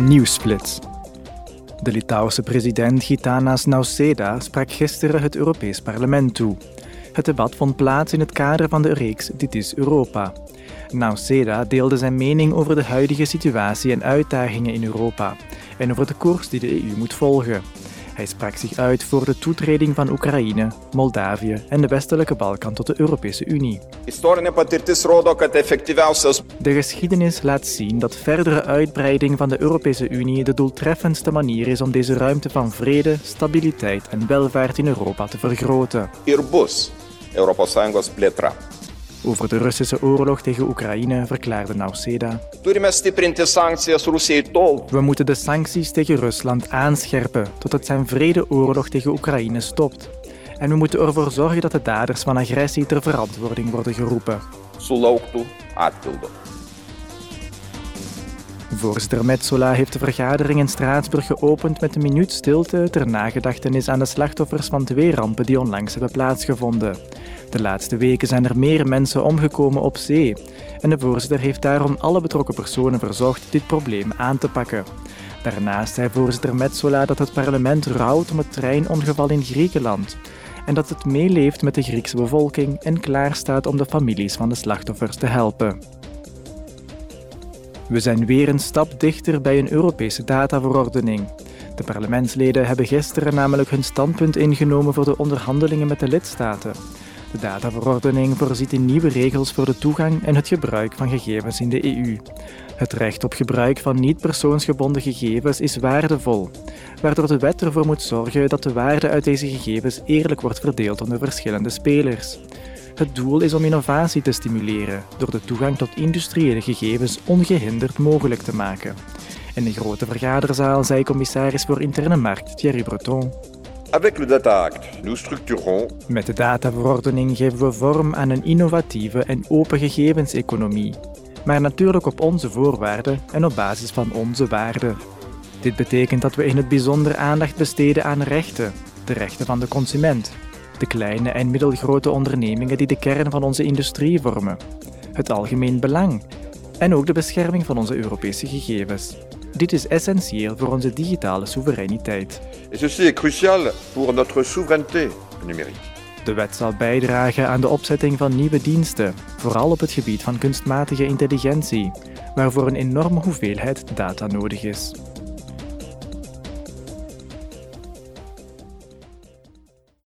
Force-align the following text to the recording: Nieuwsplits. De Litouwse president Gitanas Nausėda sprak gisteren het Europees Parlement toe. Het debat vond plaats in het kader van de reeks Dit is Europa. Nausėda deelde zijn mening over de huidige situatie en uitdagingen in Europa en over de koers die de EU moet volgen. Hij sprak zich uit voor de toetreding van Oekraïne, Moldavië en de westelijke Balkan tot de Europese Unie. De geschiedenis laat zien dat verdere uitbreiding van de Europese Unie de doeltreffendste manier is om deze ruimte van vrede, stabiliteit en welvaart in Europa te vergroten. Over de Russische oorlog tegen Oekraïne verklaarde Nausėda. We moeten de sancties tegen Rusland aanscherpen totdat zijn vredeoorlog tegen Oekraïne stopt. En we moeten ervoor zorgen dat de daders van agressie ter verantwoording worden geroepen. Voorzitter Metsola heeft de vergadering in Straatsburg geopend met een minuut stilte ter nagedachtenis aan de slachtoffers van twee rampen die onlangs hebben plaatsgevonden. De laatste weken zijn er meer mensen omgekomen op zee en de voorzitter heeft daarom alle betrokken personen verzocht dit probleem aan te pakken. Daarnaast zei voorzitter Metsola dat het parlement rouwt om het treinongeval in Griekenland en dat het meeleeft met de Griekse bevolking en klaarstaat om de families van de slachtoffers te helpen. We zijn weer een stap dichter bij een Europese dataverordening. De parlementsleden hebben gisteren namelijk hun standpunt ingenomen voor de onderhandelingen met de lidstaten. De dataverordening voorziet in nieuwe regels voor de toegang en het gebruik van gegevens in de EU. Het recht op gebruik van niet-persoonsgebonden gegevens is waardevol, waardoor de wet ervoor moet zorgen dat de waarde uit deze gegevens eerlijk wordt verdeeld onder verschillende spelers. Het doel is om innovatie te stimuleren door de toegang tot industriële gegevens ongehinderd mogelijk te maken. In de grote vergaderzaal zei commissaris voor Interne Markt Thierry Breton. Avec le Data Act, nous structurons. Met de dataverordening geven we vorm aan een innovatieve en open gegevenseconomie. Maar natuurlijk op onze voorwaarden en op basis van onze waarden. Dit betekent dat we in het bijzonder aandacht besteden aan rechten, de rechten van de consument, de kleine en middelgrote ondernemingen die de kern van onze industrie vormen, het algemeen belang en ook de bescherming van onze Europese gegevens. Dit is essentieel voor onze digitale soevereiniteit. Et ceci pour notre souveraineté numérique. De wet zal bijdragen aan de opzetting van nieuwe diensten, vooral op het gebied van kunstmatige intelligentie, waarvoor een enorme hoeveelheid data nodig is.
Nieuwsplits. 0.00 0.78
De 1.82 1.92
Litouwse 1.92 2.42
president 2.42 3.04
Gitanas 3.04 3.66
Nausėda 3.66 4.40
sprak 4.42 4.72
gisteren 4.72 5.22
het 5.22 5.36
Europees 5.36 5.80
Parlement 5.80 6.34
toe. 6.34 6.56
Het 7.12 7.24
debat 7.24 7.54
vond 7.54 7.76
plaats 7.76 8.12
in 8.12 8.20
het 8.20 8.32
kader 8.32 8.68
van 8.68 8.82
de 8.82 8.92
reeks 8.92 9.30
Dit 9.36 9.54
is 9.54 9.74
Europa. 9.76 10.32
Nausėda 10.90 11.64
deelde 11.68 11.96
zijn 11.96 12.16
mening 12.16 12.52
over 12.52 12.74
de 12.74 12.82
huidige 12.82 13.24
situatie 13.24 13.92
en 13.92 14.02
uitdagingen 14.02 14.74
in 14.74 14.84
Europa 14.84 15.36
en 15.78 15.90
over 15.90 16.06
de 16.06 16.14
koers 16.14 16.48
die 16.48 16.60
de 16.60 16.72
EU 16.72 16.96
moet 16.96 17.14
volgen. 17.14 17.62
Hij 18.14 18.26
sprak 18.26 18.56
zich 18.56 18.78
uit 18.78 19.04
voor 19.04 19.24
de 19.24 19.38
toetreding 19.38 19.94
van 19.94 20.10
Oekraïne, 20.10 20.70
Moldavië 20.92 21.64
en 21.68 21.80
de 21.80 21.86
westelijke 21.86 22.34
Balkan 22.34 22.74
tot 22.74 22.86
de 22.86 22.94
Europese 22.96 23.44
Unie. 23.44 23.80
De 26.58 26.72
geschiedenis 26.72 27.42
laat 27.42 27.66
zien 27.66 27.98
dat 27.98 28.16
verdere 28.16 28.64
uitbreiding 28.64 29.38
van 29.38 29.48
de 29.48 29.60
Europese 29.60 30.08
Unie 30.08 30.44
de 30.44 30.54
doeltreffendste 30.54 31.30
manier 31.30 31.68
is 31.68 31.80
om 31.80 31.90
deze 31.90 32.14
ruimte 32.14 32.50
van 32.50 32.70
vrede, 32.70 33.16
stabiliteit 33.22 34.08
en 34.08 34.26
welvaart 34.26 34.78
in 34.78 34.86
Europa 34.86 35.26
te 35.26 35.38
vergroten. 35.38 36.10
Over 39.26 39.48
de 39.48 39.58
Russische 39.58 40.02
oorlog 40.02 40.40
tegen 40.42 40.68
Oekraïne 40.68 41.26
verklaarde 41.26 41.74
Nausėda. 41.74 42.40
We 44.90 45.00
moeten 45.00 45.26
de 45.26 45.34
sancties 45.34 45.90
tegen 45.90 46.16
Rusland 46.16 46.70
aanscherpen 46.70 47.46
totdat 47.58 47.86
zijn 47.86 48.06
vredeoorlog 48.06 48.88
tegen 48.88 49.10
Oekraïne 49.10 49.60
stopt. 49.60 50.10
En 50.58 50.68
we 50.68 50.76
moeten 50.76 51.00
ervoor 51.00 51.30
zorgen 51.30 51.60
dat 51.60 51.72
de 51.72 51.82
daders 51.82 52.22
van 52.22 52.36
agressie 52.36 52.86
ter 52.86 53.02
verantwoording 53.02 53.70
worden 53.70 53.94
geroepen. 53.94 54.40
Voorzitter 58.76 59.24
Metsola 59.24 59.72
heeft 59.72 59.92
de 59.92 59.98
vergadering 59.98 60.58
in 60.58 60.68
Straatsburg 60.68 61.26
geopend 61.26 61.80
met 61.80 61.94
een 61.94 62.02
minuut 62.02 62.32
stilte 62.32 62.88
ter 62.90 63.06
nagedachtenis 63.06 63.88
aan 63.88 63.98
de 63.98 64.04
slachtoffers 64.04 64.66
van 64.66 64.84
twee 64.84 65.14
rampen 65.14 65.46
die 65.46 65.60
onlangs 65.60 65.92
hebben 65.92 66.10
plaatsgevonden. 66.10 66.96
De 67.50 67.60
laatste 67.60 67.96
weken 67.96 68.28
zijn 68.28 68.44
er 68.44 68.58
meer 68.58 68.86
mensen 68.86 69.24
omgekomen 69.24 69.82
op 69.82 69.96
zee 69.96 70.34
en 70.80 70.90
de 70.90 70.98
voorzitter 70.98 71.38
heeft 71.38 71.62
daarom 71.62 71.96
alle 71.98 72.20
betrokken 72.20 72.54
personen 72.54 72.98
verzocht 72.98 73.52
dit 73.52 73.66
probleem 73.66 74.12
aan 74.16 74.38
te 74.38 74.48
pakken. 74.48 74.84
Daarnaast 75.42 75.94
zei 75.94 76.08
voorzitter 76.10 76.54
Metsola 76.54 77.04
dat 77.04 77.18
het 77.18 77.32
parlement 77.32 77.86
rouwt 77.86 78.30
om 78.30 78.38
het 78.38 78.52
treinongeval 78.52 79.30
in 79.30 79.42
Griekenland 79.42 80.16
en 80.66 80.74
dat 80.74 80.88
het 80.88 81.04
meeleeft 81.04 81.62
met 81.62 81.74
de 81.74 81.82
Griekse 81.82 82.16
bevolking 82.16 82.80
en 82.80 83.00
klaarstaat 83.00 83.66
om 83.66 83.76
de 83.76 83.86
families 83.86 84.34
van 84.34 84.48
de 84.48 84.54
slachtoffers 84.54 85.16
te 85.16 85.26
helpen. 85.26 86.02
We 87.88 88.00
zijn 88.00 88.26
weer 88.26 88.48
een 88.48 88.58
stap 88.58 89.00
dichter 89.00 89.40
bij 89.40 89.58
een 89.58 89.72
Europese 89.72 90.24
dataverordening. 90.24 91.28
De 91.74 91.82
parlementsleden 91.84 92.66
hebben 92.66 92.86
gisteren 92.86 93.34
namelijk 93.34 93.70
hun 93.70 93.84
standpunt 93.84 94.36
ingenomen 94.36 94.94
voor 94.94 95.04
de 95.04 95.16
onderhandelingen 95.18 95.86
met 95.86 96.00
de 96.00 96.08
lidstaten. 96.08 96.72
De 97.32 97.38
dataverordening 97.40 98.36
voorziet 98.36 98.72
in 98.72 98.84
nieuwe 98.84 99.08
regels 99.08 99.52
voor 99.52 99.64
de 99.64 99.78
toegang 99.78 100.26
en 100.26 100.34
het 100.34 100.48
gebruik 100.48 100.92
van 100.92 101.08
gegevens 101.08 101.60
in 101.60 101.68
de 101.68 101.84
EU. 101.84 102.16
Het 102.76 102.92
recht 102.92 103.24
op 103.24 103.32
gebruik 103.32 103.78
van 103.78 104.00
niet-persoonsgebonden 104.00 105.02
gegevens 105.02 105.60
is 105.60 105.76
waardevol, 105.76 106.50
waardoor 107.02 107.26
de 107.26 107.38
wet 107.38 107.62
ervoor 107.62 107.86
moet 107.86 108.02
zorgen 108.02 108.48
dat 108.48 108.62
de 108.62 108.72
waarde 108.72 109.08
uit 109.08 109.24
deze 109.24 109.48
gegevens 109.48 110.00
eerlijk 110.04 110.40
wordt 110.40 110.60
verdeeld 110.60 111.00
onder 111.00 111.18
verschillende 111.18 111.70
spelers. 111.70 112.38
Het 112.94 113.14
doel 113.14 113.40
is 113.40 113.54
om 113.54 113.64
innovatie 113.64 114.22
te 114.22 114.32
stimuleren 114.32 115.02
door 115.18 115.30
de 115.30 115.40
toegang 115.40 115.76
tot 115.76 115.96
industriële 115.96 116.60
gegevens 116.60 117.18
ongehinderd 117.24 117.98
mogelijk 117.98 118.42
te 118.42 118.54
maken. 118.54 118.94
In 119.54 119.64
de 119.64 119.72
grote 119.72 120.06
vergaderzaal 120.06 120.84
zei 120.84 121.02
commissaris 121.02 121.64
voor 121.64 121.82
Interne 121.82 122.16
Markt 122.16 122.56
Thierry 122.56 122.82
Breton. 122.82 123.32
Avec 123.90 124.18
le 124.18 124.26
Data 124.26 124.64
Act, 124.64 125.02
nous 125.02 125.18
structurons. 125.18 125.92
Met 126.08 126.26
de 126.26 126.32
dataverordening 126.32 127.36
geven 127.36 127.58
we 127.58 127.72
vorm 127.72 128.14
aan 128.14 128.30
een 128.30 128.44
innovatieve 128.44 129.24
en 129.24 129.44
open 129.48 129.78
gegevenseconomie. 129.78 130.94
Maar 131.44 131.60
natuurlijk 131.60 132.06
op 132.06 132.20
onze 132.20 132.50
voorwaarden 132.50 133.20
en 133.32 133.44
op 133.44 133.54
basis 133.54 133.90
van 133.90 134.12
onze 134.12 134.46
waarden. 134.46 134.96
Dit 135.60 135.76
betekent 135.76 136.22
dat 136.22 136.34
we 136.34 136.46
in 136.46 136.56
het 136.56 136.68
bijzonder 136.68 137.16
aandacht 137.16 137.56
besteden 137.56 138.04
aan 138.04 138.22
rechten, 138.22 138.72
de 139.04 139.12
rechten 139.12 139.46
van 139.46 139.60
de 139.60 139.68
consument, 139.68 140.32
de 140.78 140.86
kleine 140.86 141.30
en 141.30 141.50
middelgrote 141.50 142.10
ondernemingen 142.10 142.76
die 142.76 142.86
de 142.86 142.98
kern 142.98 143.30
van 143.30 143.42
onze 143.42 143.62
industrie 143.62 144.20
vormen, 144.20 144.56
het 145.12 145.30
algemeen 145.30 145.80
belang 145.80 146.22
en 146.78 146.94
ook 146.94 147.06
de 147.06 147.12
bescherming 147.12 147.66
van 147.66 147.78
onze 147.78 147.96
Europese 147.96 148.46
gegevens. 148.46 149.16
Dit 149.56 149.72
is 149.72 149.86
essentieel 149.86 150.56
voor 150.56 150.72
onze 150.72 150.92
digitale 150.92 151.46
soevereiniteit. 151.46 152.40
Et 152.70 152.78
ceci 152.78 153.12
pour 153.92 154.14
notre 154.14 154.42
souveraineté 154.42 155.08
numérique. 155.46 155.92
De 156.24 156.34
wet 156.34 156.56
zal 156.56 156.74
bijdragen 156.78 157.48
aan 157.48 157.60
de 157.60 157.68
opzetting 157.68 158.18
van 158.18 158.36
nieuwe 158.36 158.62
diensten, 158.62 159.14
vooral 159.36 159.70
op 159.70 159.80
het 159.80 159.92
gebied 159.92 160.22
van 160.22 160.38
kunstmatige 160.38 161.04
intelligentie, 161.04 161.90
waarvoor 162.34 162.66
een 162.66 162.74
enorme 162.74 163.20
hoeveelheid 163.20 163.84
data 163.94 164.26
nodig 164.26 164.62
is. 164.62 164.94